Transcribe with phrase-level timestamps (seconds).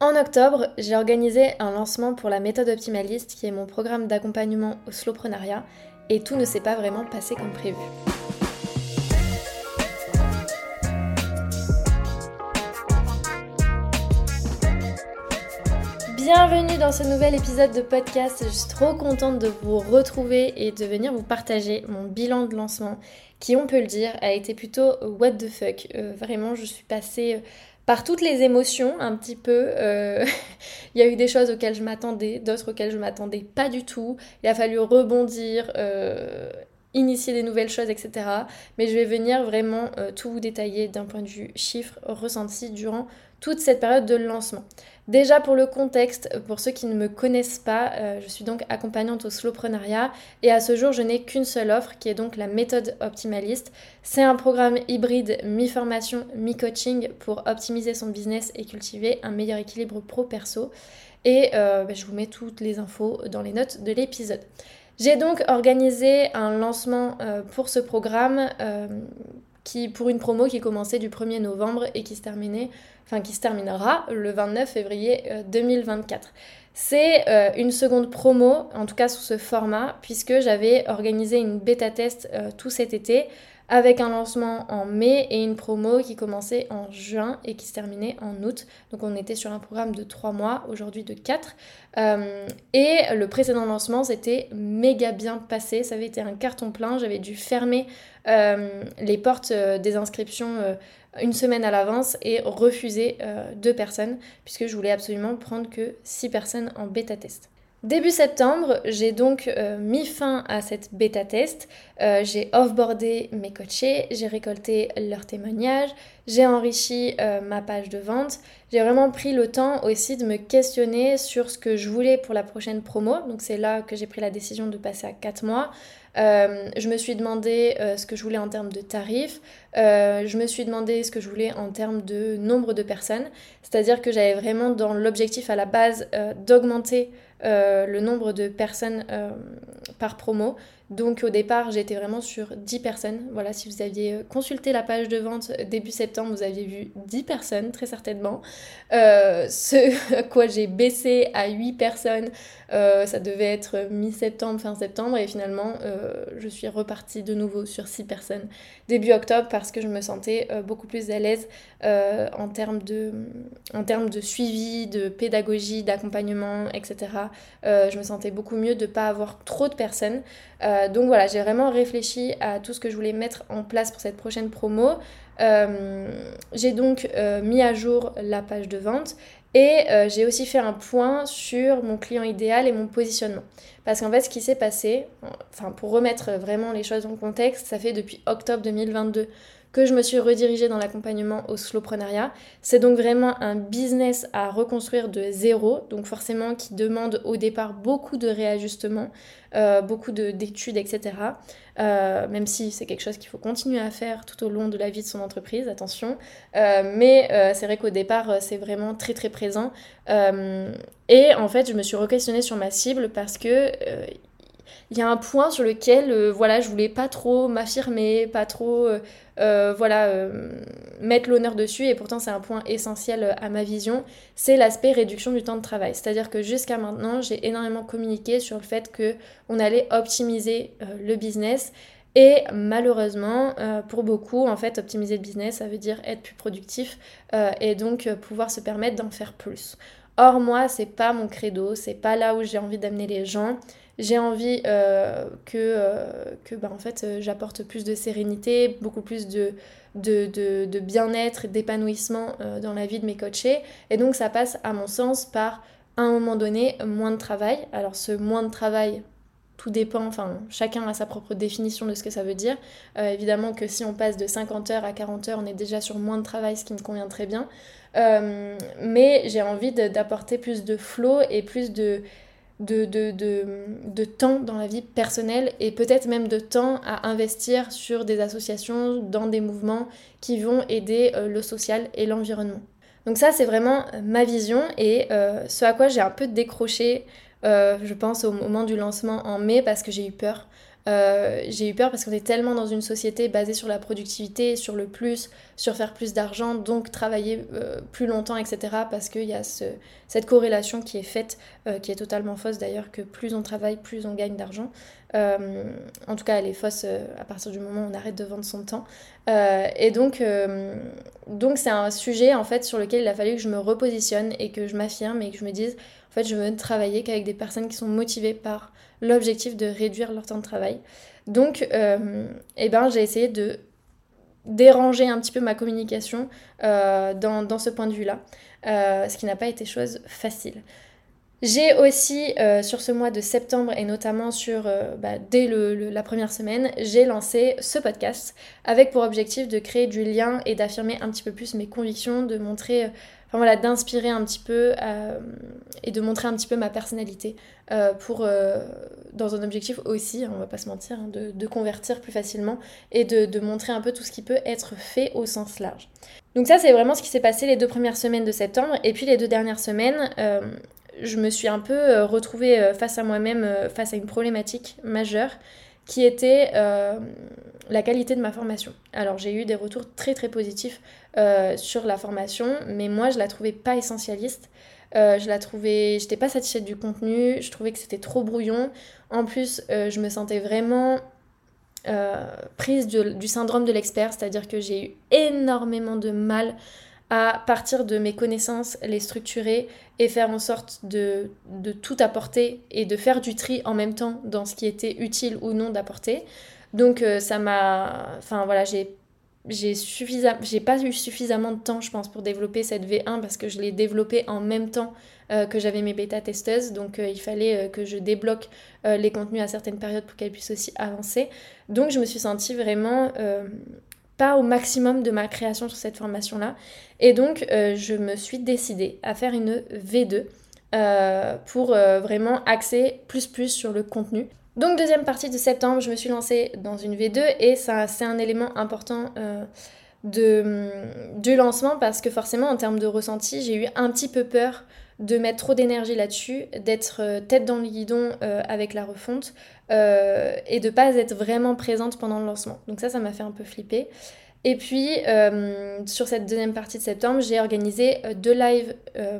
[0.00, 4.76] En octobre, j'ai organisé un lancement pour la méthode optimaliste qui est mon programme d'accompagnement
[4.86, 5.64] au slowprenariat
[6.08, 7.76] et tout ne s'est pas vraiment passé comme prévu.
[16.16, 18.44] Bienvenue dans ce nouvel épisode de podcast.
[18.44, 22.54] Je suis trop contente de vous retrouver et de venir vous partager mon bilan de
[22.54, 23.00] lancement
[23.40, 25.88] qui, on peut le dire, a été plutôt what the fuck.
[25.96, 27.40] Euh, vraiment, je suis passée euh,
[27.88, 29.70] par toutes les émotions un petit peu.
[29.78, 30.22] Euh,
[30.94, 33.82] il y a eu des choses auxquelles je m'attendais, d'autres auxquelles je m'attendais pas du
[33.82, 34.18] tout.
[34.42, 36.50] Il a fallu rebondir, euh,
[36.92, 38.26] initier des nouvelles choses, etc.
[38.76, 42.68] Mais je vais venir vraiment euh, tout vous détailler d'un point de vue chiffre ressenti
[42.68, 43.06] durant
[43.40, 44.64] toute cette période de lancement.
[45.08, 48.62] Déjà pour le contexte, pour ceux qui ne me connaissent pas, euh, je suis donc
[48.68, 50.12] accompagnante au slowprenariat
[50.42, 53.72] et à ce jour je n'ai qu'une seule offre qui est donc la méthode optimaliste.
[54.02, 60.00] C'est un programme hybride mi-formation, mi-coaching pour optimiser son business et cultiver un meilleur équilibre
[60.00, 60.70] pro-perso.
[61.24, 64.42] Et euh, bah, je vous mets toutes les infos dans les notes de l'épisode.
[64.98, 68.50] J'ai donc organisé un lancement euh, pour ce programme
[69.68, 72.70] qui, pour une promo qui commençait du 1er novembre et qui se terminait
[73.04, 76.26] enfin qui se terminera le 29 février 2024.
[76.26, 76.30] Euh,
[76.74, 81.58] C'est euh, une seconde promo, en tout cas sous ce format, puisque j'avais organisé une
[81.58, 83.26] bêta test euh, tout cet été
[83.68, 87.72] avec un lancement en mai et une promo qui commençait en juin et qui se
[87.72, 88.66] terminait en août.
[88.90, 91.56] Donc on était sur un programme de 3 mois, aujourd'hui de 4.
[92.72, 97.18] et le précédent lancement, c'était méga bien passé, ça avait été un carton plein, j'avais
[97.18, 97.86] dû fermer
[98.26, 100.76] les portes des inscriptions
[101.20, 105.94] une semaine à l'avance et refuser euh, deux personnes puisque je voulais absolument prendre que
[106.04, 107.50] six personnes en bêta test.
[107.84, 111.68] Début septembre, j'ai donc euh, mis fin à cette bêta test.
[112.00, 115.90] Euh, j'ai offboardé mes coachés, j'ai récolté leurs témoignages,
[116.26, 118.40] j'ai enrichi ma page de vente.
[118.72, 122.34] J'ai vraiment pris le temps aussi de me questionner sur ce que je voulais pour
[122.34, 123.16] la prochaine promo.
[123.28, 125.70] Donc c'est là que j'ai pris la décision de passer à 4 mois.
[126.18, 129.40] Euh, je me suis demandé euh, ce que je voulais en termes de tarifs.
[129.76, 133.26] Euh, je me suis demandé ce que je voulais en termes de nombre de personnes.
[133.62, 136.08] C'est-à-dire que j'avais vraiment dans l'objectif à la base
[136.46, 137.10] d'augmenter
[137.44, 139.04] le nombre de personnes
[139.98, 140.56] par promo.
[140.90, 143.28] Donc au départ, j'étais vraiment sur 10 personnes.
[143.32, 147.24] Voilà, si vous aviez consulté la page de vente début septembre, vous aviez vu 10
[147.24, 148.40] personnes, très certainement.
[148.90, 152.30] ce quoi j'ai baissé à 8 personnes
[152.72, 157.64] euh, ça devait être mi-septembre, fin septembre, et finalement, euh, je suis repartie de nouveau
[157.64, 158.46] sur 6 personnes
[158.88, 161.48] début octobre parce que je me sentais euh, beaucoup plus à l'aise
[161.82, 163.12] en, termes de,
[163.72, 166.96] en termes de suivi, de pédagogie, d'accompagnement, etc.
[167.62, 170.22] je me sentais beaucoup mieux de ne pas avoir trop de personnes.
[170.60, 174.00] Donc voilà, j'ai vraiment réfléchi à tout ce que je voulais mettre en place pour
[174.00, 174.98] cette prochaine promo.
[175.38, 177.08] j'ai donc
[177.42, 179.14] mis à jour la page de vente
[179.54, 183.42] et euh, j'ai aussi fait un point sur mon client idéal et mon positionnement.
[183.84, 185.06] Parce qu'en fait, ce qui s'est passé,
[185.52, 189.26] enfin pour remettre vraiment les choses en contexte, ça fait depuis octobre 2022
[189.78, 192.32] que je me suis redirigée dans l'accompagnement au slowprenariat.
[192.62, 197.74] C'est donc vraiment un business à reconstruire de zéro, donc forcément qui demande au départ
[197.74, 199.10] beaucoup de réajustements,
[199.54, 201.12] euh, beaucoup d'études, etc.
[201.78, 204.76] Euh, même si c'est quelque chose qu'il faut continuer à faire tout au long de
[204.76, 206.18] la vie de son entreprise, attention.
[206.56, 209.70] Euh, mais c'est vrai qu'au départ, c'est vraiment très très présent.
[210.08, 213.70] et en fait, je me suis re-questionnée sur ma cible parce que
[214.90, 218.88] il y a un point sur lequel voilà je voulais pas trop m'affirmer pas trop
[219.38, 220.12] voilà
[221.00, 224.04] mettre l'honneur dessus et pourtant c'est un point essentiel à ma vision
[224.34, 225.92] c'est l'aspect réduction du temps de travail.
[225.94, 229.14] C'est à dire que jusqu'à maintenant j'ai énormément communiqué sur le fait que
[229.48, 231.72] on allait optimiser le business.
[232.14, 233.54] Et malheureusement,
[233.88, 236.98] pour beaucoup, en fait, optimiser le business, ça veut dire être plus productif
[237.60, 239.76] et donc pouvoir se permettre d'en faire plus.
[240.16, 243.60] Or, moi, c'est pas mon credo, c'est pas là où j'ai envie d'amener les gens
[243.98, 249.02] j'ai envie euh, que, euh, que bah, en fait, euh, j'apporte plus de sérénité, beaucoup
[249.02, 249.54] plus de,
[249.96, 250.26] de,
[250.66, 253.58] de, bien-être d'épanouissement dans la vie de mes coachés.
[253.90, 255.64] Et donc ça passe, à mon sens, par,
[255.96, 257.58] à un moment donné, moins de travail.
[257.72, 259.02] Alors ce moins de travail,
[259.56, 262.56] tout dépend, enfin, chacun a sa propre définition de ce que ça veut dire.
[262.96, 265.98] évidemment que si on passe de 50 heures à 40 heures, on est déjà sur
[265.98, 267.48] moins de travail, ce qui me convient très bien.
[267.94, 272.02] mais j'ai envie d'apporter plus de flow et plus de
[272.60, 278.20] de, temps dans la vie personnelle et peut-être même de temps à investir sur des
[278.20, 279.88] associations, dans des mouvements
[280.20, 282.60] qui vont aider euh, le social et l'environnement.
[283.06, 286.26] Donc ça, c'est vraiment euh, ma vision et euh, ce à quoi j'ai un peu
[286.26, 287.06] décroché,
[287.44, 290.47] je pense, au moment du lancement en mai parce que j'ai eu peur.
[290.88, 294.56] Euh, j'ai eu peur parce qu'on est tellement dans une société basée sur la productivité,
[294.56, 298.58] sur le plus, sur faire plus d'argent, donc travailler euh, plus longtemps, etc.
[298.90, 299.64] Parce qu'il y a ce,
[300.06, 301.36] cette corrélation qui est faite,
[301.66, 304.70] euh, qui est totalement fausse d'ailleurs, que plus on travaille, plus on gagne d'argent.
[305.14, 308.44] en tout cas, elle est fausse à partir du moment où on arrête de vendre
[308.44, 308.84] son temps.
[309.26, 310.22] et donc,
[311.26, 314.32] donc c'est un sujet en fait sur lequel il a fallu que je me repositionne
[314.38, 315.76] et que je m'affirme et que je me dise,
[316.10, 320.12] en fait, je veux travailler qu'avec des personnes qui sont motivées par l'objectif de réduire
[320.12, 320.80] leur temps de travail.
[321.26, 322.26] Donc, euh,
[322.56, 323.60] eh ben, j'ai essayé de
[324.46, 326.28] déranger un petit peu ma communication
[326.64, 328.20] euh, dans, ce point de vue-là,
[328.66, 330.62] euh, ce qui n'a pas été chose facile.
[331.40, 334.64] J'ai aussi, sur ce mois de septembre et notamment sur,
[334.98, 338.34] bah, dès la première semaine, j'ai lancé ce podcast
[338.64, 342.24] avec pour objectif de créer du lien et d'affirmer un petit peu plus mes convictions,
[342.26, 342.90] de montrer
[343.28, 345.18] enfin voilà, d'inspirer un petit peu euh,
[345.84, 347.36] et de montrer un petit peu ma personnalité
[347.70, 348.64] euh, pour, euh,
[349.12, 352.58] dans un objectif aussi, hein, on va pas se mentir, hein, de, convertir plus facilement
[352.90, 355.90] et de, de, montrer un peu tout ce qui peut être fait au sens large.
[356.34, 358.94] Donc ça, c'est vraiment ce qui s'est passé les deux premières semaines de septembre et
[358.94, 360.10] puis les deux dernières semaines.
[361.02, 365.30] je me suis un peu retrouvée face à moi-même, face à une problématique majeure
[365.86, 368.72] qui était la qualité de ma formation.
[368.92, 370.80] Alors j'ai eu des retours très très positifs
[371.18, 374.50] euh, sur la formation, mais moi je la trouvais pas essentialiste.
[374.94, 378.70] Euh, je la trouvais, j'étais pas satisfaite du contenu, je trouvais que c'était trop brouillon.
[379.10, 381.00] En plus, euh, je me sentais vraiment
[382.58, 386.54] prise du syndrome de l'expert, c'est-à-dire que j'ai eu énormément de mal
[387.08, 389.68] à partir de mes connaissances, les structurer
[389.98, 393.94] et faire en sorte de, de tout apporter et de faire du tri en même
[393.94, 396.24] temps dans ce qui était utile ou non d'apporter.
[396.74, 398.18] Donc ça m'a...
[398.18, 398.94] Enfin voilà, j'ai
[399.46, 403.60] j'ai pas eu suffisamment de temps je pense pour développer cette V1 parce que je
[403.60, 404.92] l'ai développée en même temps
[405.30, 406.72] euh, que j'avais mes bêta testeuses.
[406.72, 408.48] Donc euh, il fallait que je débloque
[408.84, 411.28] les contenus à certaines périodes pour qu'elles puissent aussi avancer.
[411.68, 413.12] Donc je me suis sentie vraiment
[414.16, 416.56] pas au maximum de ma création sur cette formation là
[416.98, 420.24] et donc je me suis décidée à faire une V2
[421.46, 425.94] pour vraiment axer plus plus sur le contenu donc deuxième partie de septembre, je me
[425.96, 429.44] suis lancée dans une V2 et ça c'est un élément important euh,
[430.02, 434.08] de, mm, du lancement parce que forcément en termes de ressenti, j'ai eu un petit
[434.08, 434.64] peu peur
[434.98, 439.32] de mettre trop d'énergie là-dessus, d'être euh, tête dans le guidon euh, avec la refonte
[439.70, 442.58] et de pas être vraiment présente pendant le lancement.
[442.68, 443.86] Donc ça, ça m'a fait un peu flipper.
[444.44, 449.18] Et puis, euh, sur cette deuxième partie de septembre, j'ai organisé euh, deux lives euh,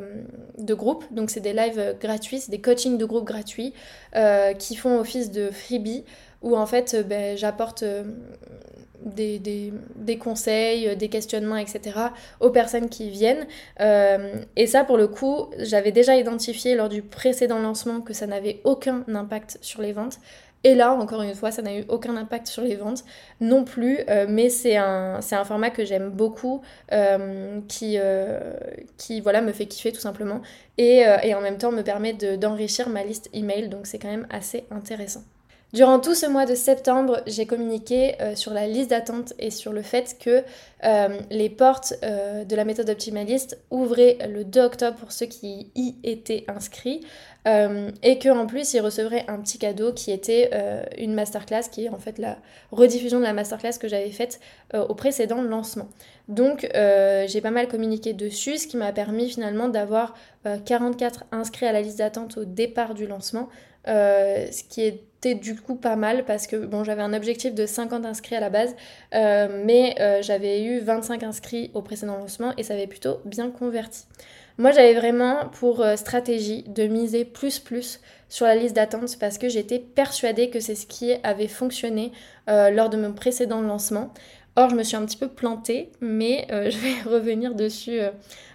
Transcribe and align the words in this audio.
de 0.59 0.75
groupe. 0.75 1.05
Donc, 1.11 1.31
c'est 1.31 1.41
des 1.41 1.53
lives 1.53 1.97
gratuits, 2.00 2.41
c'est 2.41 2.50
des 2.50 2.61
coachings 2.61 2.99
de 2.99 3.05
groupe 3.05 3.25
gratuits 3.25 3.75
qui 4.59 4.76
font 4.76 4.99
office 4.99 5.31
de 5.31 5.50
freebie, 5.50 6.05
où 6.43 6.56
en 6.56 6.67
fait, 6.67 6.97
ben, 7.09 7.37
j'apporte 7.37 7.85
des, 9.05 9.38
des, 9.38 9.73
des, 9.97 10.19
conseils, 10.19 10.97
des 10.97 11.09
questionnements, 11.09 11.56
etc. 11.56 11.97
aux 12.41 12.50
personnes 12.50 12.88
qui 12.88 13.11
viennent. 13.11 13.47
et 13.79 14.67
ça, 14.67 14.85
pour 14.85 14.97
le 14.97 15.06
coup, 15.06 15.50
j'avais 15.59 15.93
déjà 15.93 16.17
identifié 16.17 16.75
lors 16.75 16.88
du 16.88 17.03
précédent 17.03 17.61
lancement 17.61 18.00
que 18.00 18.12
ça 18.12 18.26
n'avait 18.26 18.61
aucun 18.64 19.05
impact 19.09 19.59
sur 19.61 19.82
les 19.82 19.93
ventes. 19.93 20.19
Et 20.65 20.75
là, 20.75 20.93
encore 20.93 21.23
une 21.23 21.35
fois, 21.35 21.51
ça 21.51 21.63
n'a 21.63 21.77
eu 21.77 21.85
aucun 21.89 22.17
impact 22.17 22.49
sur 22.49 22.63
les 22.63 22.75
ventes 22.77 23.05
non 23.41 23.65
plus, 23.65 24.01
euh, 24.09 24.27
mais 24.29 24.49
c'est 24.49 24.77
un, 24.77 25.21
format 25.45 25.71
que 25.71 25.85
j'aime 25.85 26.11
beaucoup, 26.11 26.63
euh, 26.93 27.61
qui, 27.69 27.95
euh, 27.99 28.53
qui 28.97 29.21
voilà, 29.21 29.41
me 29.41 29.53
fait 29.53 29.67
kiffer 29.67 29.93
tout 29.93 30.01
simplement, 30.01 30.43
et 30.77 31.05
en 31.35 31.41
même 31.41 31.59
temps 31.59 31.73
me 31.73 31.83
permet 31.83 32.13
d'enrichir 32.13 32.89
ma 32.89 33.05
liste 33.05 33.31
email, 33.33 33.69
donc 33.69 33.87
c'est 33.87 33.99
quand 33.99 34.11
même 34.11 34.27
assez 34.31 34.65
intéressant. 34.71 35.23
Durant 35.75 36.00
tout 36.00 36.15
ce 36.15 36.25
mois 36.25 36.47
de 36.47 36.55
septembre, 36.55 37.20
j'ai 37.26 37.44
communiqué 37.44 38.15
sur 38.35 38.55
la 38.55 38.67
liste 38.67 38.88
d'attente 38.88 39.35
et 39.38 39.50
sur 39.50 39.75
le 39.75 39.82
fait 39.82 40.17
que 40.19 40.43
les 41.31 41.50
portes 41.50 41.93
de 42.03 42.56
la 42.56 42.65
méthode 42.65 42.88
optimaliste 42.88 43.59
ouvraient 43.70 44.17
le 44.31 44.44
2 44.44 44.61
octobre 44.62 44.97
pour 44.97 45.12
ceux 45.12 45.26
qui 45.26 45.70
y 45.75 45.94
étaient 46.05 46.44
inscrits. 46.49 47.03
Euh, 47.49 47.91
et 48.03 48.19
qu'en 48.19 48.47
plus 48.47 48.75
il 48.75 48.81
recevrait 48.81 49.25
un 49.29 49.38
petit 49.38 49.59
cadeau 49.59 49.93
qui 49.93 50.11
était 50.11 50.50
euh, 50.53 50.82
une 50.99 51.15
masterclass, 51.15 51.62
qui 51.71 51.87
est 51.87 51.88
en 51.88 51.99
fait 51.99 52.19
la 52.19 52.37
rediffusion 52.73 53.19
de 53.21 53.25
la 53.25 53.32
masterclass 53.32 53.79
que 53.81 53.88
j'avais 53.88 54.11
faite 54.11 54.41
euh, 54.75 54.85
au 54.87 54.94
précédent 54.94 55.41
lancement. 55.41 55.88
Donc 56.29 56.69
j'ai 56.73 57.41
pas 57.41 57.50
mal 57.50 57.69
communiqué 57.69 58.12
dessus, 58.12 58.59
ce 58.59 58.67
qui 58.67 58.76
m'a 58.76 58.93
permis 58.93 59.31
finalement 59.31 59.69
d'avoir 59.69 60.14
44 60.67 61.25
inscrits 61.32 61.64
à 61.64 61.73
la 61.73 61.81
liste 61.81 61.99
d'attente 61.99 62.37
au 62.37 62.44
départ 62.44 62.93
du 62.93 63.07
lancement, 63.07 63.49
ce 63.87 64.62
qui 64.64 64.82
était 64.82 65.35
du 65.35 65.56
coup 65.56 65.75
pas 65.75 65.97
mal 65.97 66.25
parce 66.25 66.47
que 66.47 66.56
bon 66.56 66.85
j'avais 66.85 67.02
un 67.02 67.12
objectif 67.12 67.54
de 67.54 67.66
50 67.66 68.06
inscrits 68.06 68.37
à 68.37 68.40
la 68.40 68.50
base, 68.50 68.75
mais 69.12 69.94
j'avais 70.23 70.62
eu 70.64 70.80
25 70.80 71.23
inscrits 71.23 71.70
au 71.75 71.82
précédent 71.82 72.16
lancement 72.16 72.52
et 72.56 72.62
ça 72.62 72.75
avait 72.75 72.87
plutôt 72.87 73.20
bien 73.25 73.50
converti. 73.50 74.04
Moi, 74.61 74.73
j'avais 74.73 74.94
vraiment 74.94 75.49
pour 75.52 75.82
euh, 75.82 75.94
stratégie 75.94 76.64
de 76.64 76.88
miser 76.88 77.25
plus 77.25 77.61
plus 77.61 78.00
sur 78.28 78.44
la 78.44 78.56
liste 78.56 78.75
d'attente 78.75 79.16
parce 79.20 79.38
que 79.38 79.49
j'étais 79.49 79.78
persuadée 79.78 80.50
que 80.50 80.58
c'est 80.58 80.75
ce 80.75 80.85
qui 80.85 81.12
avait 81.23 81.47
fonctionné 81.47 82.11
euh, 82.50 82.70
lors 82.70 82.90
de 82.90 82.97
mon 82.97 83.12
précédent 83.12 83.61
lancement. 83.61 84.12
Or, 84.59 84.71
je 84.71 84.75
me 84.75 84.83
suis 84.83 84.97
un 84.97 85.05
petit 85.07 85.17
peu 85.17 85.29
plantée, 85.29 85.91
mais 86.00 86.47
euh, 86.50 86.69
je 86.71 86.79
vais 86.79 87.00
revenir 87.09 87.55
dessus 87.55 88.00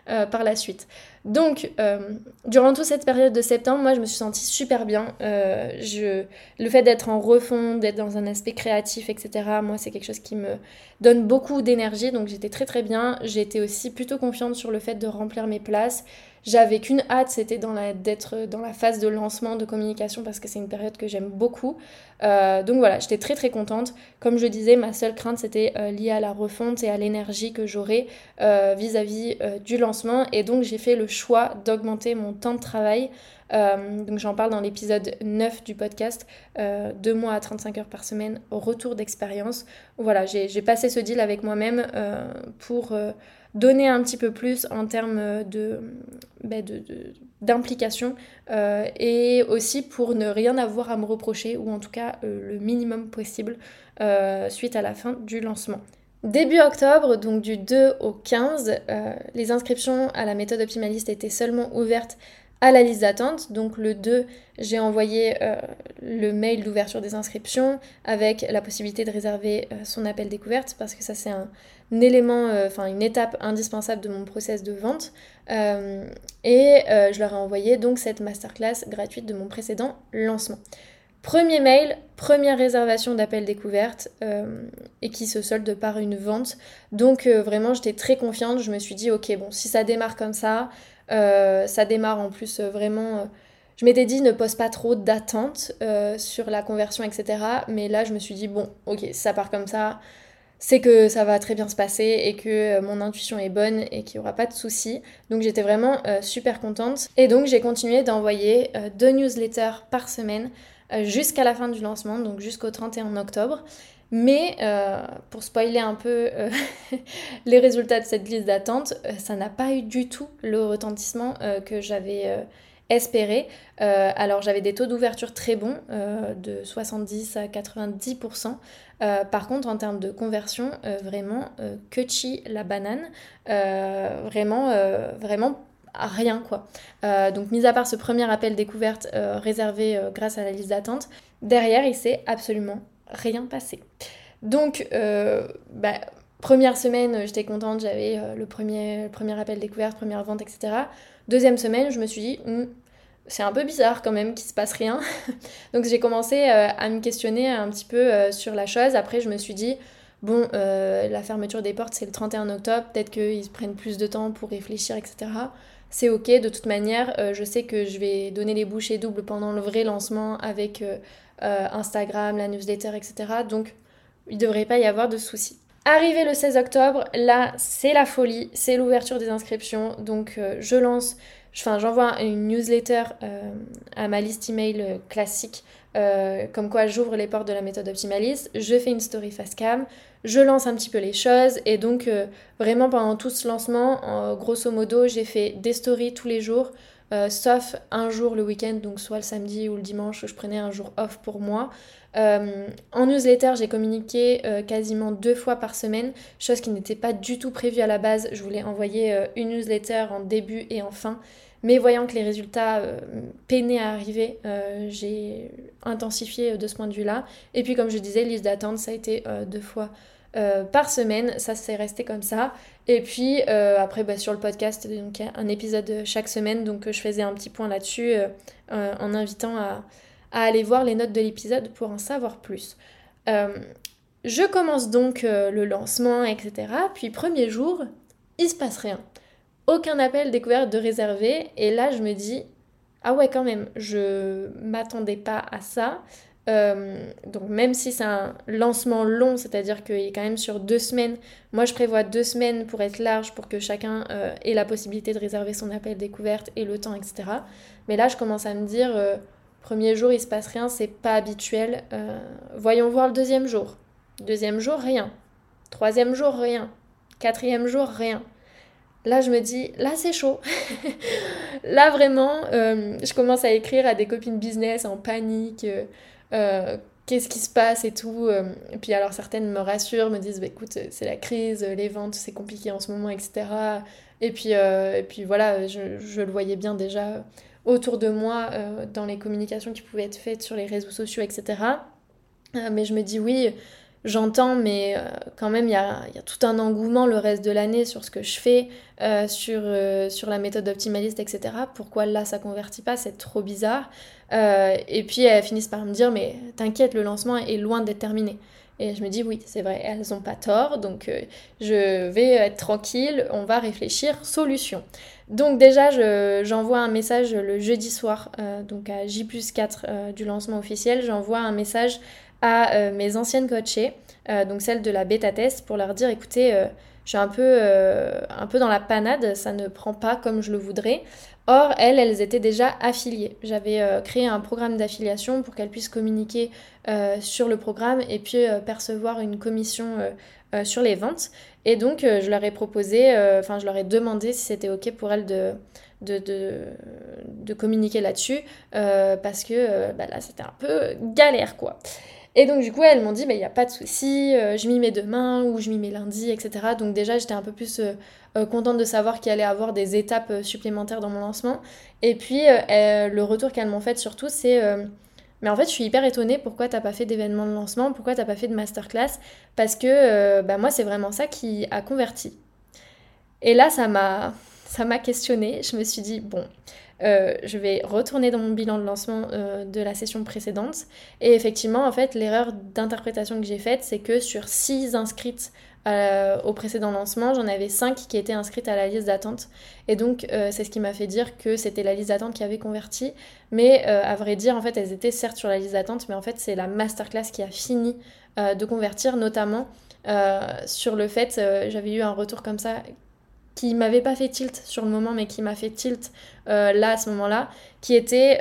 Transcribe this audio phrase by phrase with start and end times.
[0.06, 0.90] par la suite.
[1.24, 1.72] Donc,
[2.46, 5.16] durant toute cette période de septembre, moi, je me suis sentie super bien.
[5.22, 6.26] je...
[6.60, 10.20] Le fait d'être en refond, d'être dans un aspect créatif, etc., moi, c'est quelque chose
[10.20, 10.58] qui me
[11.00, 13.18] donne beaucoup d'énergie, donc j'étais très très bien.
[13.24, 16.04] J'étais aussi plutôt confiante sur le fait de remplir mes places.
[16.46, 20.60] J'avais qu'une hâte, c'était d'être dans la phase de lancement, de communication, parce que c'est
[20.60, 21.78] une période que j'aime beaucoup.
[22.22, 23.94] Euh, donc voilà, j'étais très très contente.
[24.20, 27.54] Comme je disais, ma seule crainte, c'était euh, liée à la refonte et à l'énergie
[27.54, 28.08] que j'aurais
[28.42, 30.26] euh, vis-à-vis du lancement.
[30.34, 33.10] Et donc j'ai fait le choix d'augmenter mon temps de travail.
[33.52, 36.26] donc j'en parle dans l'épisode 9 du podcast,
[36.58, 39.66] deux mois à 35 heures par semaine, retour d'expérience.
[39.98, 41.86] Voilà, j'ai passé ce deal avec moi-même
[42.60, 42.94] pour
[43.56, 45.80] donner un petit peu plus en termes de,
[46.44, 46.84] de,
[47.42, 48.16] d'implication
[48.50, 53.10] et aussi pour ne rien avoir à me reprocher ou en tout cas le minimum
[53.10, 53.58] possible
[54.50, 55.82] suite à la fin du lancement.
[56.24, 58.80] Début octobre, donc du 2 au 15,
[59.36, 62.18] les inscriptions à la méthode optimaliste étaient seulement ouvertes
[62.64, 63.52] à la liste d'attente.
[63.52, 64.26] Donc le 2,
[64.58, 65.58] j'ai envoyé euh,
[66.02, 70.96] le mail d'ouverture des inscriptions avec la possibilité de réserver euh, son appel découverte parce
[70.96, 71.50] que ça c'est un,
[71.92, 75.12] élément, euh, enfin une étape indispensable de mon process de vente.
[75.50, 80.58] et je leur ai envoyé donc cette masterclass gratuite de mon précédent lancement.
[81.22, 84.10] Premier mail, première réservation d'appel découverte
[85.02, 86.58] et qui se solde par une vente.
[86.92, 90.34] Donc vraiment j'étais très confiante, je me suis dit ok bon si ça démarre comme
[90.34, 90.70] ça,
[91.14, 93.18] euh, ça démarre en plus euh, vraiment.
[93.18, 93.26] Euh,
[93.78, 95.72] je m'étais dit ne pose pas trop d'attentes
[96.18, 97.44] sur la conversion, etc.
[97.68, 100.00] Mais là, je me suis dit, bon, ok, ça part comme ça,
[100.60, 104.04] c'est que ça va très bien se passer et que mon intuition est bonne et
[104.04, 105.02] qu'il n'y aura pas de soucis.
[105.32, 107.10] Donc j'étais vraiment super contente.
[107.18, 110.52] Et donc j'ai continué d'envoyer deux newsletters par semaine
[111.02, 113.64] jusqu'à la fin du lancement, donc jusqu'au 31 octobre.
[114.16, 115.02] Mais euh,
[115.32, 116.52] pour spoiler un peu euh,
[117.48, 121.34] les résultats de cette liste d'attente, euh, ça n'a pas eu du tout le retentissement
[121.66, 122.46] que j'avais
[122.90, 123.48] espéré.
[123.78, 128.58] alors j'avais des taux d'ouverture très bons, de 70 à 90%.
[129.32, 131.46] par contre, en termes de conversion, vraiment,
[132.08, 133.10] chi la banane,
[133.48, 134.72] vraiment,
[135.20, 135.60] vraiment
[135.96, 136.68] rien quoi.
[137.32, 141.10] donc mis à part ce premier appel découverte réservé grâce à la liste d'attente,
[141.42, 142.80] derrière il s'est absolument
[143.14, 143.80] rien passé.
[144.44, 146.02] Donc, euh, bah,
[146.42, 150.74] première semaine, j'étais contente, j'avais euh, le, premier, appel découverte, première vente, etc.
[151.30, 152.66] Deuxième semaine, je me suis dit, hmm,
[153.26, 155.00] c'est un peu bizarre quand même qu'il se passe rien.
[155.74, 158.96] Donc j'ai commencé euh, à me questionner un petit peu sur la chose.
[158.96, 159.78] Après, je me suis dit,
[160.22, 164.32] bon, la fermeture des portes, c'est le 31 octobre, peut-être qu'ils prennent plus de temps
[164.32, 165.32] pour réfléchir, etc.
[165.90, 169.54] C'est ok, de toute manière, je sais que je vais donner les bouchées doubles pendant
[169.54, 170.98] le vrai lancement avec euh,
[171.42, 173.14] Instagram, la newsletter, etc.
[173.48, 173.76] Donc
[174.28, 175.58] il ne devrait pas y avoir de soucis.
[175.86, 179.96] Arrivé le 16 octobre, là c'est la folie, c'est l'ouverture des inscriptions.
[180.00, 181.18] Donc euh, je lance,
[181.54, 183.52] enfin j'envoie une newsletter euh,
[183.98, 185.64] à ma liste email classique,
[186.54, 189.86] comme quoi j'ouvre les portes de la méthode optimaliste, je fais une story fast cam,
[190.24, 192.10] je lance un petit peu les choses et donc
[192.60, 196.72] vraiment pendant tout ce lancement, grosso modo j'ai fait des stories tous les jours.
[197.14, 200.58] Euh, sauf un jour le week-end, donc soit le samedi ou le dimanche, je prenais
[200.58, 201.70] un jour off pour moi.
[202.16, 207.14] Euh, en newsletter, j'ai communiqué euh, quasiment deux fois par semaine, chose qui n'était pas
[207.14, 208.30] du tout prévue à la base.
[208.32, 211.20] Je voulais envoyer une newsletter en début et en fin,
[211.62, 212.82] mais voyant que les résultats
[213.48, 214.40] peinaient à arriver,
[214.90, 215.52] j'ai
[215.84, 217.26] intensifié de ce point de vue-là.
[217.54, 219.90] Et puis, comme je disais, liste d'attente, ça a été deux fois
[220.36, 221.38] euh, par semaine.
[221.38, 222.54] Ça s'est resté comme ça.
[222.88, 226.64] Et puis euh, après, bah, sur le podcast, donc, un épisode chaque semaine.
[226.64, 228.14] Donc je faisais un petit point là-dessus
[228.72, 229.84] euh, en invitant à,
[230.32, 232.76] aller voir les notes de l'épisode pour en savoir plus.
[233.28, 236.68] je commence donc le lancement, etc.
[236.96, 237.84] Puis premier jour,
[238.40, 239.00] il se passe rien.
[239.68, 241.52] Aucun appel découverte de réservé.
[241.56, 242.44] Et là, je me dis,
[243.04, 246.02] ah ouais, quand même, je m'attendais pas à ça.
[246.50, 250.80] Euh, donc même si c'est un lancement long, c'est-à-dire qu'il est quand même sur deux
[250.80, 251.16] semaines,
[251.54, 255.14] moi je prévois deux semaines pour être large, pour que chacun euh, ait la possibilité
[255.14, 257.24] de réserver son appel découverte et le temps, etc.
[257.88, 259.16] Mais là je commence à me dire, euh,
[259.62, 261.84] premier jour il se passe rien, c'est pas habituel.
[262.58, 263.78] voyons voir le deuxième jour.
[264.22, 265.12] Deuxième jour, rien.
[265.70, 266.70] Troisième jour, rien.
[267.20, 268.22] Quatrième jour, rien.
[269.06, 270.40] Là, je me dis, là, c'est chaud.
[271.64, 275.66] là, vraiment, je commence à écrire à des copines business en panique.
[276.34, 278.28] Euh, qu'est-ce qui se passe et tout.
[278.28, 281.90] Euh, et puis alors certaines me rassurent, me disent, bah, écoute, c'est la crise, les
[281.90, 283.46] ventes, c'est compliqué en ce moment, etc.
[284.22, 287.26] Et puis, euh, et puis voilà, je, je, le voyais bien déjà
[287.66, 288.50] autour de moi
[288.94, 291.56] dans les communications qui pouvaient être faites sur les réseaux sociaux, etc.
[292.54, 293.54] mais je me dis, oui,
[294.06, 294.96] j'entends, mais
[295.38, 298.24] quand même, il y a, tout un engouement le reste de l'année sur ce que
[298.24, 298.70] je fais,
[299.28, 299.62] sur,
[300.10, 301.54] sur la méthode optimaliste, etc.
[301.76, 302.98] Pourquoi là, ça convertit pas?
[302.98, 303.90] C'est trop bizarre.
[304.34, 308.00] Euh, et puis elles finissent par me dire mais t'inquiète, le lancement est loin d'être
[308.00, 308.38] terminé.
[308.80, 311.22] Et je me dis oui, c'est vrai, elles n'ont pas tort, donc euh,
[311.62, 314.84] je vais être tranquille, on va réfléchir solution.
[315.30, 315.92] Donc déjà,
[316.44, 321.40] j'envoie un message le jeudi soir, euh, donc à J 4 du lancement officiel, j'envoie
[321.40, 322.00] un message
[322.44, 323.94] à mes anciennes coachées,
[324.48, 326.54] donc celles de la bêta test, pour leur dire écoutez,
[327.06, 327.60] je suis un peu,
[328.30, 331.02] un peu dans la panade, ça ne prend pas comme je le voudrais.
[331.48, 333.36] Or, elles, elles étaient déjà affiliées.
[333.44, 336.52] J'avais euh, créé un programme d'affiliation pour qu'elles puissent communiquer
[336.88, 339.98] euh, sur le programme et puis euh, percevoir une commission
[340.64, 341.32] sur les ventes.
[341.66, 343.10] Et donc, je leur ai proposé,
[343.40, 345.54] enfin, je leur ai demandé si c'était OK pour elles de,
[346.02, 346.22] de,
[347.26, 351.80] de communiquer là-dessus parce que bah, là c'était un peu galère quoi.
[352.36, 354.68] Et donc du coup elles m'ont dit mais il n'y a pas de souci, je
[354.68, 356.76] m'y mets demain ou je m'y mets lundi, etc.
[356.78, 357.80] Donc déjà j'étais un peu plus
[358.50, 361.62] contente de savoir qu'il allait avoir des étapes supplémentaires dans mon lancement.
[362.02, 364.62] Et puis le retour qu'elles m'ont fait surtout c'est
[365.44, 368.16] mais en fait, je suis hyper étonnée pourquoi t'as pas fait d'événement de lancement, pourquoi
[368.16, 369.20] t'as pas fait de masterclass,
[369.58, 372.34] parce que euh, bah, moi, c'est vraiment ça qui a converti.
[373.42, 374.34] Et là, ça m'a,
[374.66, 375.62] ça m'a questionné.
[375.62, 376.46] Je me suis dit, bon,
[377.02, 380.86] euh, je vais retourner dans mon bilan de lancement euh, de la session précédente.
[381.22, 385.52] Et effectivement, en fait, l'erreur d'interprétation que j'ai faite, c'est que sur 6 inscrites
[385.86, 389.50] euh, au précédent lancement, j'en avais 5 qui étaient inscrites à la liste d'attente.
[389.90, 392.44] Et donc, euh, c'est ce qui m'a fait dire que c'était la liste d'attente qui
[392.44, 393.12] avait converti.
[393.52, 396.16] Mais euh, à vrai dire, en fait, elles étaient certes sur la liste d'attente, mais
[396.16, 397.98] en fait, c'est la masterclass qui a fini
[398.36, 399.68] de convertir, notamment
[400.66, 402.78] sur le fait, j'avais eu un retour comme ça
[403.56, 406.12] qui m'avait pas fait tilt sur le moment, mais qui m'a fait tilt
[406.48, 407.50] là, à ce moment-là,
[407.82, 408.40] qui était,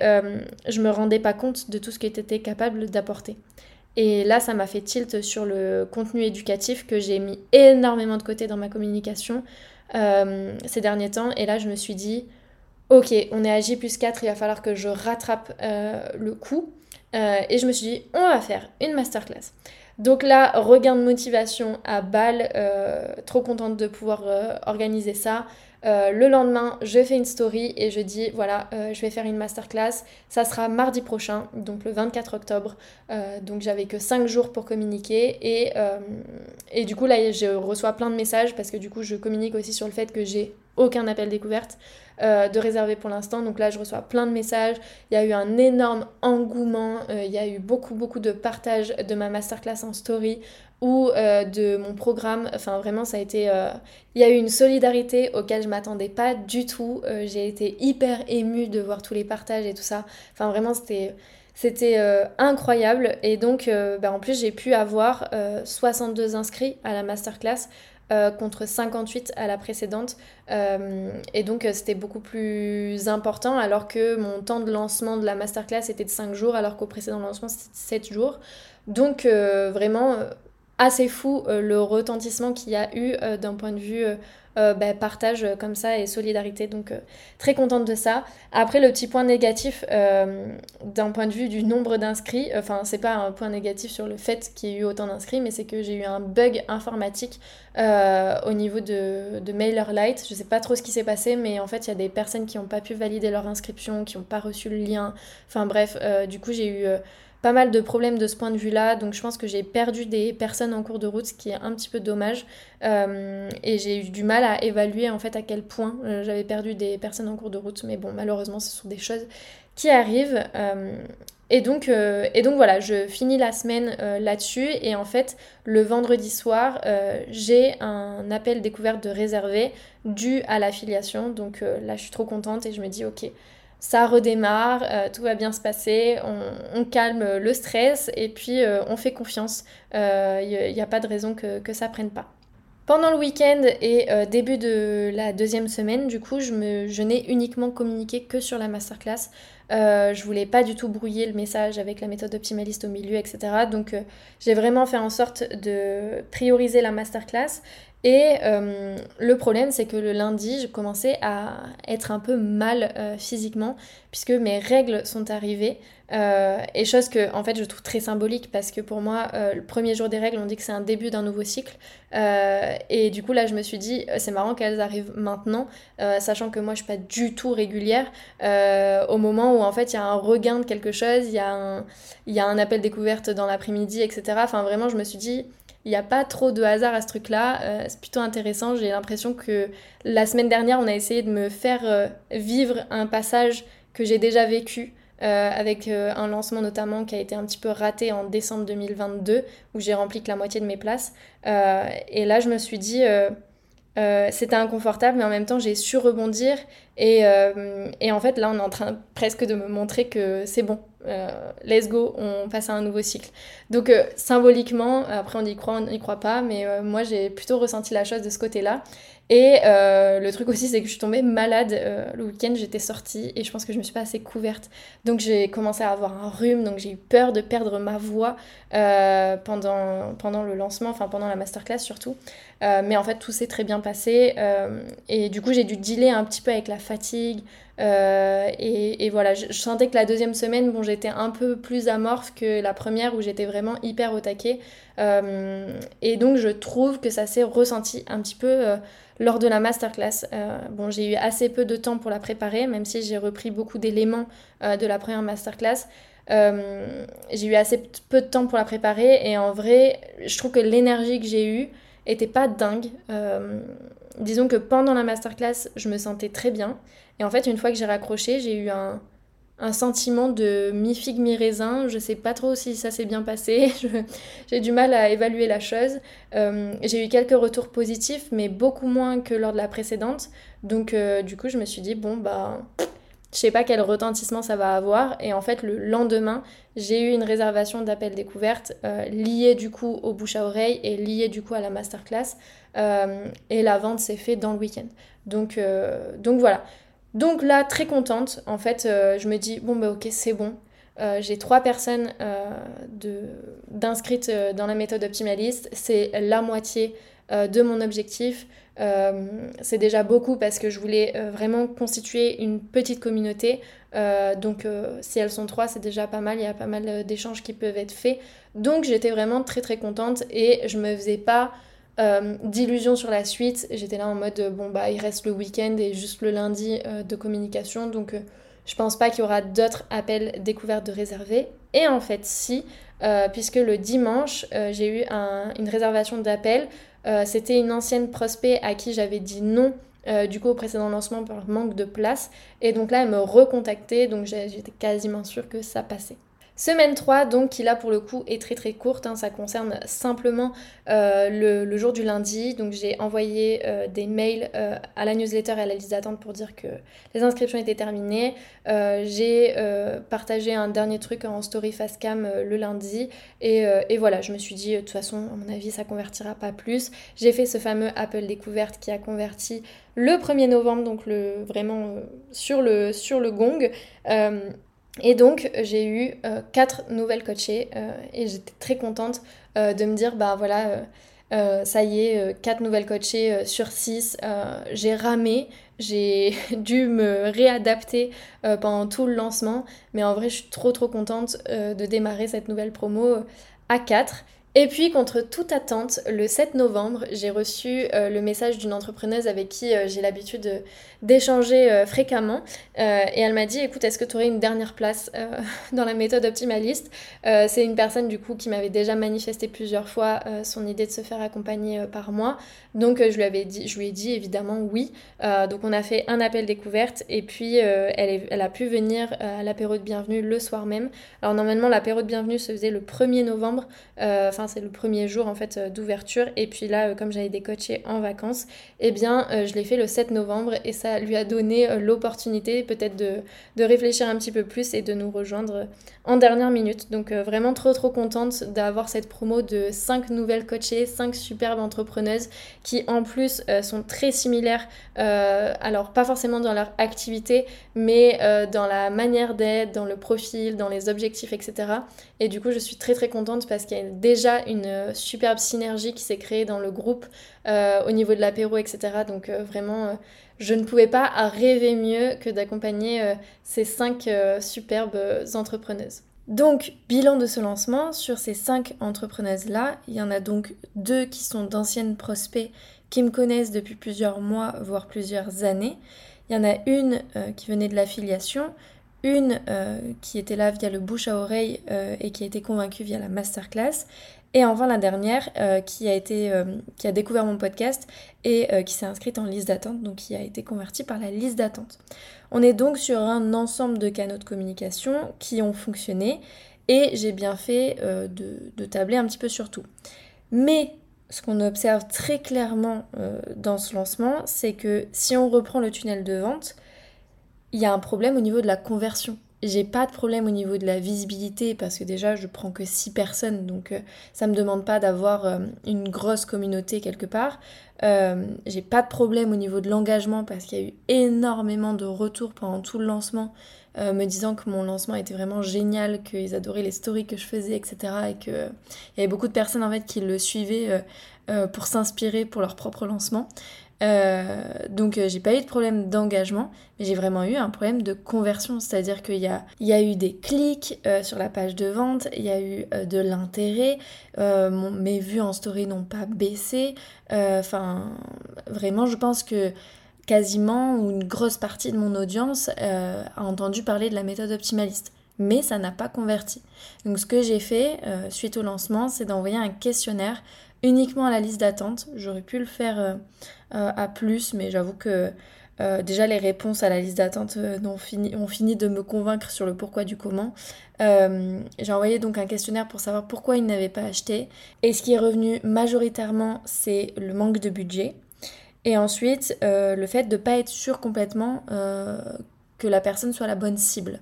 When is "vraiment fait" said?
154.54-154.99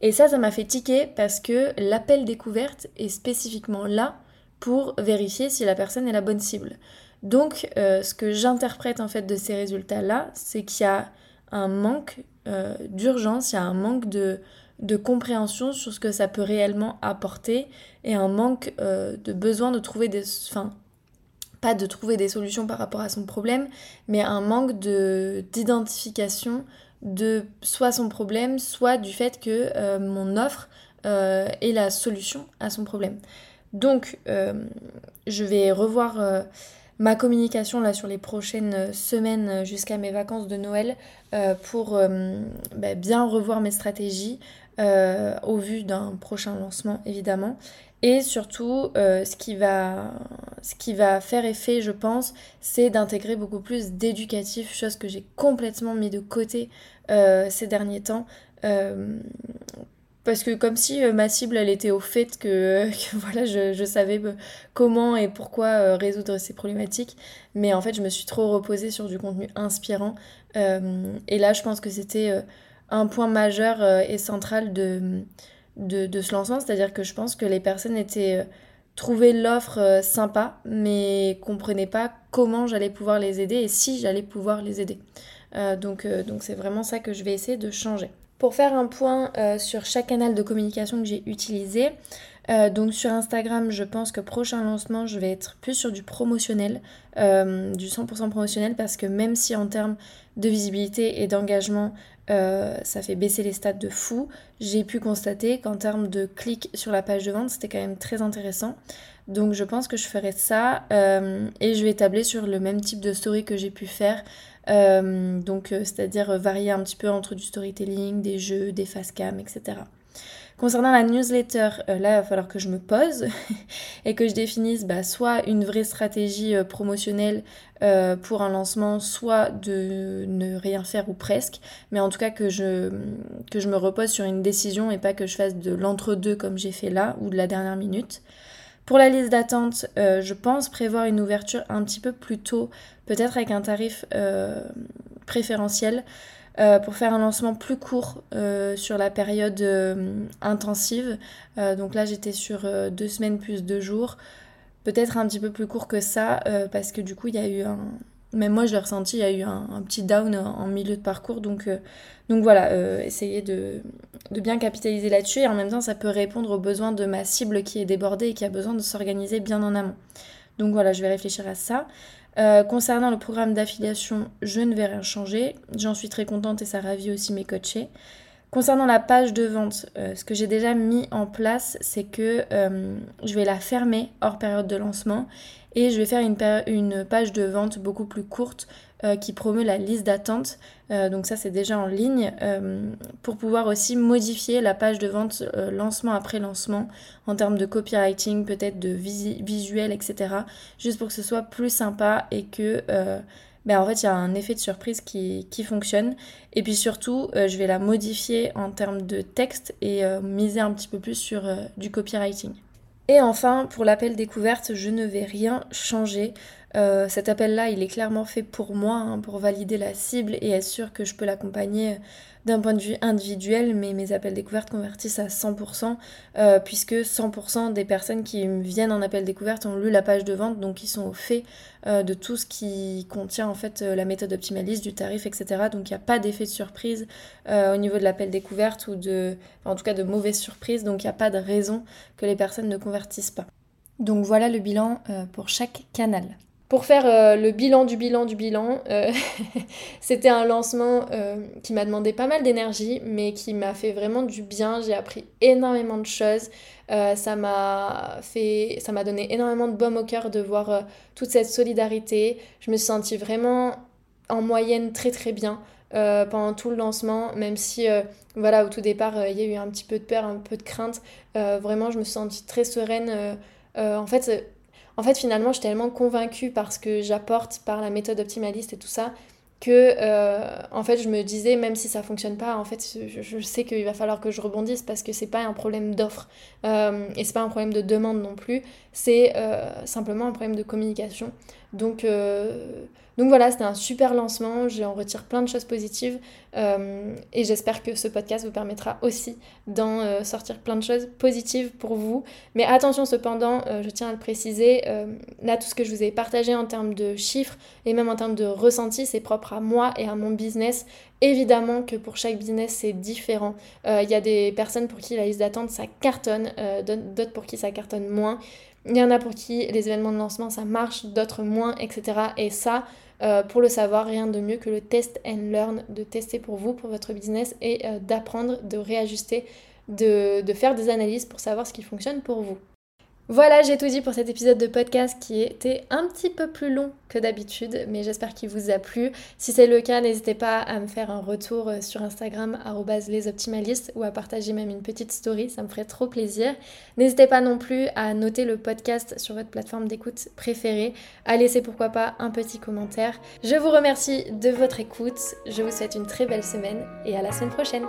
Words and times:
Et 0.00 0.12
ça, 0.12 0.28
ça 0.28 0.38
m'a 0.38 0.50
fait 0.50 0.64
tiquer 0.64 1.08
parce 1.16 1.40
que 1.40 1.72
l'appel 1.78 2.24
découverte 2.24 2.86
est 2.96 3.08
spécifiquement 3.08 3.84
là 3.84 4.16
pour 4.60 4.94
vérifier 4.98 5.50
si 5.50 5.64
la 5.64 5.74
personne 5.74 6.08
est 6.08 6.12
la 6.12 6.20
bonne 6.20 6.40
cible. 6.40 6.76
Donc, 7.22 7.68
euh, 7.76 8.02
ce 8.02 8.14
que 8.14 8.32
j'interprète 8.32 9.00
en 9.00 9.08
fait 9.08 9.22
de 9.22 9.36
ces 9.36 9.54
résultats-là, 9.54 10.30
c'est 10.34 10.62
qu'il 10.62 10.84
y 10.84 10.86
a 10.86 11.10
un 11.50 11.68
manque 11.68 12.22
euh, 12.46 12.74
d'urgence, 12.88 13.52
il 13.52 13.56
y 13.56 13.58
a 13.58 13.62
un 13.62 13.74
manque 13.74 14.08
de, 14.08 14.40
de, 14.78 14.96
compréhension 14.96 15.72
sur 15.72 15.92
ce 15.92 16.00
que 16.00 16.12
ça 16.12 16.28
peut 16.28 16.42
réellement 16.42 16.98
apporter 17.02 17.66
et 18.04 18.14
un 18.14 18.28
manque 18.28 18.72
euh, 18.80 19.16
de 19.16 19.32
besoin 19.32 19.70
de 19.70 19.78
trouver 19.78 20.08
des... 20.08 20.22
Enfin, 20.48 20.72
pas 21.60 21.74
de 21.74 21.86
trouver 21.86 22.16
des 22.16 22.28
solutions 22.28 22.68
par 22.68 22.78
rapport 22.78 23.00
à 23.00 23.08
son 23.08 23.24
problème, 23.24 23.66
mais 24.06 24.22
un 24.22 24.40
manque 24.40 24.78
d'identification 24.78 26.64
de 27.02 27.44
soit 27.62 27.90
son 27.90 28.08
problème, 28.08 28.60
soit 28.60 28.96
du 28.96 29.12
fait 29.12 29.40
que 29.40 29.98
mon 29.98 30.36
offre 30.36 30.68
est 31.02 31.72
la 31.72 31.90
solution 31.90 32.46
à 32.60 32.70
son 32.70 32.84
problème. 32.84 33.18
Donc, 33.72 34.20
je 34.24 35.44
vais 35.44 35.72
revoir 35.72 36.44
ma 36.98 37.14
communication 37.14 37.80
là 37.80 37.92
sur 37.92 38.08
les 38.08 38.18
prochaines 38.18 38.92
semaines 38.92 39.64
jusqu'à 39.64 39.98
mes 39.98 40.10
vacances 40.10 40.48
de 40.48 40.56
Noël 40.56 40.96
pour 41.64 42.00
bah, 42.76 42.94
bien 42.96 43.24
revoir 43.24 43.60
mes 43.60 43.70
stratégies 43.70 44.40
au 44.78 45.56
vu 45.56 45.84
d'un 45.84 46.16
prochain 46.20 46.56
lancement 46.58 47.00
évidemment 47.06 47.56
et 48.02 48.22
surtout, 48.22 48.92
euh, 48.96 49.24
ce, 49.24 49.34
qui 49.34 49.56
va, 49.56 50.12
ce 50.62 50.74
qui 50.76 50.94
va 50.94 51.20
faire 51.20 51.44
effet, 51.44 51.80
je 51.80 51.90
pense, 51.90 52.32
c'est 52.60 52.90
d'intégrer 52.90 53.34
beaucoup 53.34 53.58
plus 53.60 53.92
d'éducatif, 53.92 54.72
chose 54.72 54.96
que 54.96 55.08
j'ai 55.08 55.24
complètement 55.34 55.94
mis 55.94 56.10
de 56.10 56.20
côté 56.20 56.70
euh, 57.10 57.48
ces 57.50 57.66
derniers 57.66 58.02
temps. 58.02 58.26
Euh, 60.28 60.32
parce 60.32 60.42
que 60.42 60.54
comme 60.54 60.76
si 60.76 61.00
ma 61.12 61.28
cible, 61.28 61.56
elle 61.56 61.68
était 61.68 61.90
au 61.90 62.00
fait 62.00 62.38
que, 62.38 62.88
voilà, 63.14 63.44
je, 63.46 63.84
savais 63.84 64.20
comment 64.74 65.16
et 65.16 65.28
pourquoi 65.28 65.96
résoudre 65.96 66.38
ces 66.38 66.54
problématiques. 66.54 67.16
Mais 67.54 67.72
en 67.74 67.80
fait, 67.80 67.94
je 67.94 68.02
me 68.02 68.08
suis 68.08 68.26
trop 68.26 68.50
reposée 68.52 68.90
sur 68.90 69.08
du 69.08 69.18
contenu 69.18 69.48
inspirant. 69.54 70.14
et 70.54 71.38
là, 71.38 71.52
je 71.52 71.62
pense 71.62 71.80
que 71.80 71.90
c'était 71.90 72.42
un 72.90 73.06
point 73.06 73.28
majeur 73.28 73.82
et 74.08 74.18
central 74.18 74.72
de 74.72 75.24
de, 75.78 76.20
ce 76.20 76.32
lancement, 76.32 76.60
c'est-à-dire 76.60 76.92
que 76.92 77.02
je 77.02 77.14
pense 77.14 77.36
que 77.36 77.46
les 77.46 77.60
personnes 77.60 77.96
étaient 77.96 78.40
euh, 78.40 78.44
trouvaient 78.96 79.32
l'offre 79.32 79.78
euh, 79.78 80.02
sympa, 80.02 80.58
mais 80.64 81.38
comprenaient 81.40 81.86
pas 81.86 82.12
comment 82.30 82.66
j'allais 82.66 82.90
pouvoir 82.90 83.18
les 83.18 83.40
aider 83.40 83.56
et 83.56 83.68
si 83.68 84.00
j'allais 84.00 84.22
pouvoir 84.22 84.62
les 84.62 84.80
aider. 84.80 84.98
Euh, 85.54 85.76
donc 85.76 86.06
donc 86.06 86.42
c'est 86.42 86.54
vraiment 86.54 86.82
ça 86.82 86.98
que 86.98 87.12
je 87.12 87.24
vais 87.24 87.32
essayer 87.32 87.56
de 87.56 87.70
changer. 87.70 88.10
Pour 88.38 88.54
faire 88.54 88.74
un 88.74 88.86
point 88.86 89.32
sur 89.58 89.84
chaque 89.84 90.06
canal 90.06 90.34
de 90.34 90.42
communication 90.42 90.98
que 90.98 91.04
j'ai 91.04 91.22
utilisé, 91.26 91.90
donc 92.72 92.94
sur 92.94 93.10
Instagram, 93.10 93.70
je 93.70 93.82
pense 93.82 94.12
que 94.12 94.20
prochain 94.20 94.62
lancement, 94.62 95.06
je 95.06 95.18
vais 95.18 95.32
être 95.32 95.56
plus 95.60 95.74
sur 95.74 95.90
du 95.90 96.04
promotionnel, 96.04 96.80
du 97.16 97.86
100% 97.86 98.30
promotionnel, 98.30 98.76
parce 98.76 98.96
que 98.96 99.06
même 99.06 99.34
si 99.34 99.56
en 99.56 99.66
termes 99.66 99.96
de 100.36 100.48
visibilité 100.48 101.20
et 101.22 101.26
d'engagement, 101.26 101.92
euh, 102.30 102.76
ça 102.82 103.00
fait 103.00 103.14
baisser 103.14 103.42
les 103.42 103.52
stats 103.52 103.72
de 103.72 103.88
fou. 103.88 104.28
J'ai 104.60 104.84
pu 104.84 105.00
constater 105.00 105.60
qu'en 105.60 105.76
termes 105.76 106.08
de 106.08 106.26
clics 106.26 106.68
sur 106.74 106.92
la 106.92 107.02
page 107.02 107.24
de 107.24 107.32
vente, 107.32 107.50
c'était 107.50 107.68
quand 107.68 107.78
même 107.78 107.96
très 107.96 108.20
intéressant. 108.20 108.76
Donc 109.28 109.52
je 109.52 109.64
pense 109.64 109.88
que 109.88 109.96
je 109.96 110.06
ferai 110.06 110.32
ça 110.32 110.84
euh, 110.92 111.48
et 111.60 111.74
je 111.74 111.84
vais 111.84 111.94
tabler 111.94 112.24
sur 112.24 112.46
le 112.46 112.60
même 112.60 112.80
type 112.80 113.00
de 113.00 113.12
story 113.12 113.44
que 113.44 113.56
j'ai 113.56 113.70
pu 113.70 113.86
faire. 113.86 114.22
Euh, 114.68 115.40
donc 115.40 115.68
c'est-à-dire 115.68 116.38
varier 116.38 116.70
un 116.70 116.82
petit 116.82 116.96
peu 116.96 117.08
entre 117.08 117.34
du 117.34 117.42
storytelling, 117.42 118.22
des 118.22 118.38
jeux, 118.38 118.72
des 118.72 118.84
face 118.84 119.12
cam, 119.12 119.38
etc. 119.40 119.78
Concernant 120.58 120.90
la 120.90 121.04
newsletter, 121.04 121.68
euh, 121.88 122.00
là, 122.00 122.14
il 122.14 122.16
va 122.16 122.22
falloir 122.24 122.48
que 122.48 122.58
je 122.58 122.68
me 122.68 122.80
pose 122.80 123.26
et 124.04 124.16
que 124.16 124.26
je 124.26 124.34
définisse 124.34 124.86
bah, 124.86 125.04
soit 125.04 125.48
une 125.48 125.64
vraie 125.64 125.84
stratégie 125.84 126.56
euh, 126.56 126.64
promotionnelle 126.64 127.44
euh, 127.82 128.16
pour 128.16 128.42
un 128.42 128.48
lancement, 128.48 128.98
soit 128.98 129.50
de 129.50 130.24
ne 130.26 130.56
rien 130.56 130.82
faire 130.82 131.08
ou 131.08 131.14
presque, 131.14 131.60
mais 131.92 132.00
en 132.00 132.08
tout 132.08 132.18
cas 132.18 132.30
que 132.30 132.48
je, 132.48 132.90
que 133.52 133.60
je 133.60 133.68
me 133.68 133.76
repose 133.76 134.10
sur 134.10 134.24
une 134.24 134.42
décision 134.42 134.90
et 134.90 134.98
pas 134.98 135.14
que 135.14 135.28
je 135.28 135.36
fasse 135.36 135.54
de 135.54 135.72
l'entre-deux 135.72 136.34
comme 136.34 136.58
j'ai 136.58 136.72
fait 136.72 136.90
là 136.90 137.16
ou 137.20 137.30
de 137.30 137.36
la 137.36 137.46
dernière 137.46 137.76
minute. 137.76 138.20
Pour 138.88 138.96
la 138.96 139.10
liste 139.10 139.28
d'attente, 139.28 139.84
je 139.96 140.32
pense 140.32 140.70
prévoir 140.70 141.04
une 141.04 141.20
ouverture 141.20 141.62
un 141.68 141.84
petit 141.84 142.00
peu 142.00 142.10
plus 142.10 142.38
tôt, 142.38 142.70
peut-être 143.04 143.36
avec 143.36 143.50
un 143.50 143.60
tarif 143.60 144.06
préférentiel. 145.26 146.04
Euh, 146.58 146.80
pour 146.80 146.96
faire 146.96 147.14
un 147.14 147.18
lancement 147.18 147.54
plus 147.54 147.76
court 147.76 148.24
euh, 148.34 148.74
sur 148.74 148.98
la 148.98 149.10
période 149.10 149.60
euh, 149.60 150.24
intensive. 150.40 151.16
donc 151.56 151.94
là, 151.94 152.04
j'étais 152.04 152.32
sur 152.32 152.66
deux 152.90 153.08
semaines 153.08 153.38
plus 153.38 153.62
deux 153.62 153.80
jours. 153.80 154.16
Peut-être 154.84 155.16
un 155.16 155.26
petit 155.26 155.40
peu 155.40 155.50
plus 155.50 155.66
court 155.66 155.86
que 155.86 156.00
ça, 156.00 156.40
parce 156.72 156.92
que 156.92 157.00
du 157.00 157.14
coup, 157.14 157.28
il 157.28 157.34
y 157.34 157.38
a 157.38 157.48
eu 157.48 157.62
un. 157.62 157.78
Même 158.32 158.52
moi, 158.52 158.66
je 158.66 158.72
l'ai 158.72 158.78
ressenti, 158.78 159.16
il 159.16 159.20
y 159.20 159.22
a 159.22 159.30
eu 159.30 159.42
un, 159.42 159.82
petit 159.86 160.02
down 160.02 160.36
en 160.36 160.66
milieu 160.66 160.96
de 160.96 161.02
parcours. 161.02 161.40
Donc, 161.40 161.68
donc 162.28 162.42
voilà, 162.42 163.02
essayer 163.02 163.40
de, 163.40 163.80
de, 164.30 164.40
bien 164.40 164.58
capitaliser 164.58 165.08
là-dessus. 165.08 165.40
Et 165.40 165.46
en 165.46 165.54
même 165.54 165.70
temps, 165.70 165.80
ça 165.80 165.94
peut 165.94 166.08
répondre 166.08 166.50
aux 166.50 166.58
besoins 166.58 166.92
de 166.92 167.06
ma 167.06 167.24
cible 167.24 167.62
qui 167.62 167.80
est 167.80 167.86
débordée 167.86 168.28
et 168.28 168.34
qui 168.34 168.44
a 168.44 168.50
besoin 168.50 168.74
de 168.74 168.80
s'organiser 168.80 169.40
bien 169.40 169.62
en 169.62 169.74
amont. 169.74 169.94
Donc 170.58 170.72
voilà, 170.72 170.92
je 170.92 171.00
vais 171.00 171.08
réfléchir 171.08 171.46
à 171.48 171.54
ça. 171.54 171.86
Euh, 172.38 172.62
concernant 172.62 173.10
le 173.10 173.18
programme 173.18 173.52
d'affiliation, 173.52 174.30
je 174.42 174.60
ne 174.60 174.74
vais 174.74 174.86
rien 174.86 175.02
changer. 175.02 175.56
J'en 175.76 175.94
suis 175.94 176.08
très 176.08 176.24
contente 176.24 176.62
et 176.62 176.64
ça 176.64 176.80
ravit 176.80 177.10
aussi 177.10 177.32
mes 177.32 177.44
coachés. 177.44 177.88
Concernant 178.50 178.86
la 178.86 178.98
page 178.98 179.34
de 179.34 179.44
vente, 179.44 179.86
euh, 179.98 180.14
ce 180.14 180.24
que 180.24 180.34
j'ai 180.34 180.46
déjà 180.46 180.72
mis 180.72 181.06
en 181.10 181.26
place, 181.26 181.76
c'est 181.82 182.04
que 182.04 182.44
euh, 182.50 182.96
je 183.22 183.34
vais 183.34 183.44
la 183.44 183.58
fermer 183.58 184.10
hors 184.22 184.38
période 184.38 184.66
de 184.66 184.76
lancement 184.76 185.28
et 185.74 185.90
je 185.90 185.98
vais 185.98 186.06
faire 186.06 186.20
une, 186.20 187.04
page 187.04 187.34
de 187.34 187.42
vente 187.42 187.78
beaucoup 187.78 188.06
plus 188.06 188.24
courte 188.24 188.66
euh, 189.04 189.16
qui 189.16 189.34
promeut 189.34 189.64
la 189.64 189.76
liste 189.76 190.04
d'attente. 190.04 190.58
Donc 190.88 191.26
ça 191.26 191.36
c'est 191.36 191.50
déjà 191.50 191.78
en 191.78 191.84
ligne 191.84 192.32
pour 193.22 193.36
pouvoir 193.36 193.66
aussi 193.66 193.94
modifier 193.94 194.62
la 194.62 194.72
page 194.72 194.98
de 194.98 195.06
vente 195.06 195.42
lancement 195.70 196.12
après 196.12 196.38
lancement 196.38 196.88
en 197.26 197.36
termes 197.36 197.58
de 197.58 197.66
copywriting, 197.66 198.46
peut-être 198.46 198.78
de 198.78 198.88
visuel, 198.88 199.92
etc. 199.92 200.34
Juste 200.78 200.98
pour 200.98 201.08
que 201.08 201.12
ce 201.12 201.22
soit 201.22 201.42
plus 201.42 201.68
sympa 201.68 202.26
et 202.30 202.44
que 202.44 202.82
ben 203.68 203.80
en 203.80 203.86
fait 203.86 204.02
il 204.02 204.06
y 204.06 204.08
a 204.08 204.14
un 204.14 204.34
effet 204.34 204.54
de 204.54 204.58
surprise 204.58 205.00
qui, 205.00 205.46
qui 205.50 205.62
fonctionne. 205.62 206.16
Et 206.54 206.64
puis 206.64 206.74
surtout 206.74 207.30
je 207.34 207.56
vais 207.56 207.68
la 207.68 207.78
modifier 207.78 208.50
en 208.56 208.70
termes 208.70 209.02
de 209.02 209.20
texte 209.20 209.74
et 209.80 210.02
miser 210.22 210.60
un 210.60 210.72
petit 210.72 210.88
peu 210.88 210.98
plus 210.98 211.14
sur 211.14 211.42
du 211.76 211.90
copywriting. 211.90 212.54
Et 213.08 213.22
enfin, 213.22 213.66
pour 213.70 213.86
l'appel 213.86 214.16
découverte, 214.16 214.74
je 214.74 214.90
ne 214.90 215.06
vais 215.06 215.24
rien 215.24 215.64
changer. 215.70 216.34
Euh, 216.76 217.08
cet 217.08 217.28
appel-là, 217.28 217.70
il 217.70 217.82
est 217.82 217.88
clairement 217.88 218.24
fait 218.24 218.42
pour 218.42 218.74
moi, 218.74 218.96
hein, 218.96 219.20
pour 219.20 219.38
valider 219.38 219.78
la 219.78 219.94
cible 219.94 220.36
et 220.40 220.50
être 220.50 220.64
sûr 220.64 220.92
que 220.92 221.04
je 221.04 221.14
peux 221.14 221.24
l'accompagner 221.24 221.98
d'un 222.44 222.60
point 222.60 222.72
de 222.72 222.80
vue 222.80 222.96
individuel, 223.02 223.74
mais 223.74 223.92
mes 223.92 224.12
appels 224.12 224.32
découvertes 224.32 224.70
convertissent 224.70 225.18
à 225.18 225.26
100%, 225.26 225.96
euh, 226.38 226.60
puisque 226.60 226.94
100% 226.94 227.72
des 227.72 227.84
personnes 227.84 228.22
qui 228.22 228.46
viennent 228.46 228.92
en 228.92 229.02
appel 229.02 229.24
découverte 229.24 229.66
ont 229.66 229.76
lu 229.76 229.90
la 229.90 230.02
page 230.02 230.24
de 230.24 230.32
vente, 230.32 230.60
donc 230.60 230.82
ils 230.82 230.86
sont 230.86 231.06
au 231.06 231.12
fait 231.12 231.42
euh, 231.86 232.02
de 232.02 232.14
tout 232.14 232.36
ce 232.36 232.46
qui 232.46 233.06
contient 233.10 233.48
en 233.48 233.54
fait 233.54 233.82
la 233.82 234.04
méthode 234.04 234.32
optimaliste, 234.32 234.82
du 234.82 234.94
tarif, 234.94 235.26
etc. 235.26 235.64
Donc 235.70 235.90
il 235.90 235.92
n'y 235.92 235.96
a 235.96 236.00
pas 236.00 236.18
d'effet 236.18 236.44
de 236.44 236.50
surprise 236.50 237.06
au 237.46 237.76
niveau 237.76 237.98
de 237.98 238.04
l'appel 238.04 238.30
découverte 238.30 238.88
ou 238.88 238.94
de, 238.94 239.36
en 239.64 239.74
tout 239.74 239.84
cas 239.84 239.94
de 239.94 240.02
mauvaise 240.02 240.38
surprise, 240.38 240.84
donc 240.84 241.02
il 241.02 241.06
n'y 241.06 241.10
a 241.10 241.14
pas 241.14 241.30
de 241.30 241.38
raison 241.38 241.84
que 242.16 242.24
les 242.24 242.36
personnes 242.36 242.68
ne 242.68 242.76
convertissent 242.76 243.30
pas. 243.30 243.46
Donc 243.98 244.24
voilà 244.24 244.48
le 244.48 244.58
bilan 244.58 245.02
pour 245.32 245.48
chaque 245.48 245.84
canal. 245.92 246.36
Pour 246.68 246.84
faire 246.84 247.06
euh, 247.06 247.34
le 247.36 247.50
bilan 247.50 247.86
du 247.86 247.96
bilan 247.96 248.26
du 248.26 248.36
bilan, 248.36 248.82
euh, 248.90 249.10
c'était 250.02 250.28
un 250.28 250.44
lancement 250.44 251.06
euh, 251.12 251.36
qui 251.62 251.72
m'a 251.72 251.86
demandé 251.86 252.12
pas 252.12 252.26
mal 252.26 252.42
d'énergie, 252.42 253.00
mais 253.04 253.32
qui 253.32 253.54
m'a 253.54 253.72
fait 253.72 253.92
vraiment 253.92 254.22
du 254.22 254.42
bien. 254.42 254.82
J'ai 254.82 254.92
appris 254.92 255.24
énormément 255.40 255.96
de 255.96 256.06
choses. 256.06 256.50
ça 256.88 257.36
m'a 257.36 258.18
fait, 258.20 258.78
ça 258.80 258.92
m'a 258.92 259.02
donné 259.02 259.32
énormément 259.32 259.68
de 259.68 259.76
baume 259.76 259.96
au 259.96 260.04
cœur 260.04 260.28
de 260.30 260.40
voir 260.40 260.86
toute 261.14 261.30
cette 261.30 261.48
solidarité. 261.48 262.38
Je 262.60 262.70
me 262.70 262.76
suis 262.76 262.86
sentie 262.86 263.16
vraiment 263.16 263.76
en 264.28 264.42
moyenne 264.42 264.92
très 264.92 265.10
très 265.10 265.32
bien. 265.32 265.60
pendant 265.90 266.52
tout 266.52 266.68
le 266.70 266.76
lancement, 266.76 267.34
même 267.34 267.56
si 267.56 267.86
voilà 268.36 268.64
au 268.64 268.68
tout 268.68 268.82
départ 268.82 269.26
il 269.26 269.38
y 269.38 269.42
a 269.42 269.46
eu 269.46 269.54
un 269.54 269.68
petit 269.68 269.84
peu 269.84 269.98
de 269.98 270.04
peur, 270.04 270.24
un 270.24 270.36
peu 270.36 270.56
de 270.58 270.62
crainte, 270.62 271.00
vraiment 271.34 271.90
je 271.90 271.98
me 271.98 272.04
suis 272.04 272.12
sentie 272.12 272.44
très 272.44 272.64
sereine. 272.64 273.38
en 273.76 274.06
fait, 274.06 274.46
en 274.98 275.02
fait, 275.04 275.16
finalement, 275.16 275.50
je 275.52 275.60
suis 275.60 275.62
tellement 275.62 275.90
convaincue 275.90 276.50
parce 276.50 276.76
que 276.76 277.02
j'apporte 277.02 277.60
par 277.64 277.80
la 277.80 277.88
méthode 277.88 278.18
optimaliste 278.18 278.72
et 278.72 278.76
tout 278.76 278.88
ça 278.88 279.14
que 279.60 279.94
euh, 279.98 280.62
en 280.70 280.84
fait 280.84 280.98
je 280.98 281.08
me 281.08 281.22
disais 281.22 281.56
même 281.56 281.74
si 281.74 281.88
ça 281.88 282.04
fonctionne 282.04 282.36
pas 282.36 282.56
en 282.56 282.64
fait 282.64 282.96
je, 283.20 283.40
sais 283.40 283.64
qu'il 283.64 283.84
va 283.84 283.92
falloir 283.92 284.20
que 284.20 284.30
je 284.30 284.40
rebondisse 284.40 284.82
parce 284.82 285.02
que 285.02 285.12
c'est 285.12 285.26
pas 285.26 285.40
un 285.40 285.52
problème 285.52 285.96
d'offre 285.96 286.28
euh, 286.64 287.08
et 287.16 287.24
c'est 287.24 287.32
pas 287.32 287.42
un 287.42 287.48
problème 287.48 287.72
de 287.72 287.80
demande 287.80 288.22
non 288.22 288.36
plus. 288.36 288.62
C'est 288.92 289.36
euh, 289.36 289.84
simplement 289.84 290.26
un 290.26 290.32
problème 290.32 290.54
de 290.54 290.62
communication 290.62 291.32
donc 291.72 292.04
donc 293.18 293.30
voilà, 293.30 293.50
c'était 293.50 293.64
un 293.64 293.74
super 293.74 294.14
lancement, 294.14 294.68
j'en 294.68 294.94
retire 294.94 295.24
plein 295.24 295.42
de 295.42 295.48
choses 295.48 295.64
positives 295.64 296.20
euh, 296.56 297.16
et 297.32 297.42
j'espère 297.42 297.82
que 297.82 297.96
ce 297.96 298.06
podcast 298.06 298.44
vous 298.44 298.52
permettra 298.52 298.96
aussi 299.02 299.36
d'en 299.66 299.98
euh, 299.98 300.22
sortir 300.22 300.56
plein 300.60 300.76
de 300.76 300.84
choses 300.84 301.08
positives 301.18 301.70
pour 301.70 301.96
vous. 301.96 302.22
Mais 302.54 302.64
attention 302.64 303.04
cependant, 303.04 303.62
euh, 303.66 303.82
je 303.82 303.90
tiens 303.90 304.10
à 304.10 304.12
le 304.12 304.20
préciser, 304.20 304.82
là 305.42 305.56
tout 305.56 305.66
ce 305.66 305.74
que 305.74 305.82
je 305.82 305.90
vous 305.90 306.04
ai 306.04 306.12
partagé 306.12 306.54
en 306.54 306.64
termes 306.64 306.94
de 306.94 307.16
chiffres 307.16 307.58
et 307.86 307.92
même 307.92 308.08
en 308.08 308.14
termes 308.14 308.36
de 308.36 308.44
ressenti, 308.44 309.04
c'est 309.04 309.20
propre 309.20 309.52
à 309.52 309.60
moi 309.60 309.92
et 309.96 310.08
à 310.08 310.14
mon 310.14 310.30
business. 310.30 310.86
Évidemment 311.20 311.82
que 311.82 311.96
pour 311.96 312.16
chaque 312.16 312.38
business 312.38 312.72
c'est 312.72 312.92
différent. 312.92 313.54
Il 313.84 314.08
y 314.08 314.14
a 314.14 314.20
des 314.20 314.52
personnes 314.52 314.86
pour 314.86 315.00
qui 315.00 315.16
la 315.16 315.24
liste 315.24 315.40
d'attente 315.40 315.70
ça 315.70 315.84
cartonne, 316.00 316.52
d'autres 316.86 317.32
pour 317.32 317.44
qui 317.44 317.56
ça 317.56 317.72
cartonne 317.72 318.08
moins. 318.08 318.38
Il 318.86 318.96
y 318.96 319.02
en 319.02 319.10
a 319.10 319.18
pour 319.18 319.34
qui 319.34 319.66
les 319.66 319.88
événements 319.88 320.12
de 320.12 320.18
lancement 320.18 320.50
ça 320.50 320.64
marche, 320.64 321.04
d'autres 321.06 321.42
moins, 321.42 321.74
etc. 321.76 322.20
Et 322.36 322.50
ça, 322.50 322.84
euh, 323.22 323.42
pour 323.42 323.60
le 323.60 323.68
savoir, 323.68 324.06
rien 324.06 324.26
de 324.26 324.40
mieux 324.40 324.56
que 324.56 324.70
le 324.70 324.80
test 324.80 325.20
and 325.26 325.50
learn, 325.50 325.84
de 325.88 326.04
tester 326.04 326.38
pour 326.38 326.56
vous, 326.56 326.72
pour 326.72 326.88
votre 326.88 327.12
business 327.12 327.54
et 327.60 327.84
euh, 327.84 327.98
d'apprendre, 327.98 328.62
de 328.62 328.78
réajuster, 328.78 329.44
de 329.88 330.52
faire 330.54 330.74
des 330.74 330.90
analyses 330.90 331.24
pour 331.24 331.40
savoir 331.40 331.66
ce 331.66 331.72
qui 331.72 331.82
fonctionne 331.82 332.20
pour 332.20 332.42
vous. 332.42 332.58
Voilà, 333.30 333.60
j'ai 333.60 333.76
tout 333.76 333.88
dit 333.88 334.00
pour 334.00 334.14
cet 334.14 334.30
épisode 334.30 334.56
de 334.56 334.66
podcast 334.66 335.18
qui 335.20 335.42
était 335.42 335.84
un 335.90 336.08
petit 336.08 336.30
peu 336.30 336.46
plus 336.46 336.72
long 336.72 336.92
que 337.10 337.18
d'habitude, 337.18 337.84
mais 337.86 338.02
j'espère 338.02 338.32
qu'il 338.32 338.48
vous 338.48 338.70
a 338.70 338.78
plu. 338.78 339.12
Si 339.36 339.52
c'est 339.52 339.66
le 339.66 339.82
cas, 339.82 340.00
n'hésitez 340.00 340.32
pas 340.32 340.60
à 340.60 340.80
me 340.80 340.86
faire 340.86 341.10
un 341.10 341.20
retour 341.20 341.68
euh, 341.68 341.82
sur 341.82 342.02
Instagram, 342.02 342.58
lesoptimalistes, 343.06 343.92
ou 343.94 344.02
à 344.02 344.12
partager 344.12 344.54
même 344.54 344.70
une 344.70 344.80
petite 344.80 345.12
story, 345.12 345.50
ça 345.50 345.62
me 345.62 345.68
ferait 345.68 345.84
trop 345.84 346.06
plaisir. 346.06 346.54
N'hésitez 346.96 347.26
pas 347.26 347.42
non 347.42 347.58
plus 347.58 347.88
à 347.96 348.14
noter 348.14 348.46
le 348.46 348.56
podcast 348.56 349.18
sur 349.18 349.34
votre 349.34 349.50
plateforme 349.50 349.88
d'écoute 349.88 350.28
préférée, 350.34 350.94
à 351.26 351.36
laisser 351.36 351.60
pourquoi 351.60 351.90
pas 351.90 352.14
un 352.18 352.30
petit 352.30 352.58
commentaire. 352.58 353.20
Je 353.44 353.56
vous 353.56 353.70
remercie 353.70 354.24
de 354.32 354.48
votre 354.48 354.80
écoute, 354.80 355.20
je 355.46 355.62
vous 355.62 355.70
souhaite 355.70 355.96
une 355.96 356.06
très 356.06 356.24
belle 356.24 356.44
semaine 356.44 356.82
et 357.04 357.14
à 357.14 357.20
la 357.20 357.32
semaine 357.32 357.50
prochaine. 357.50 357.84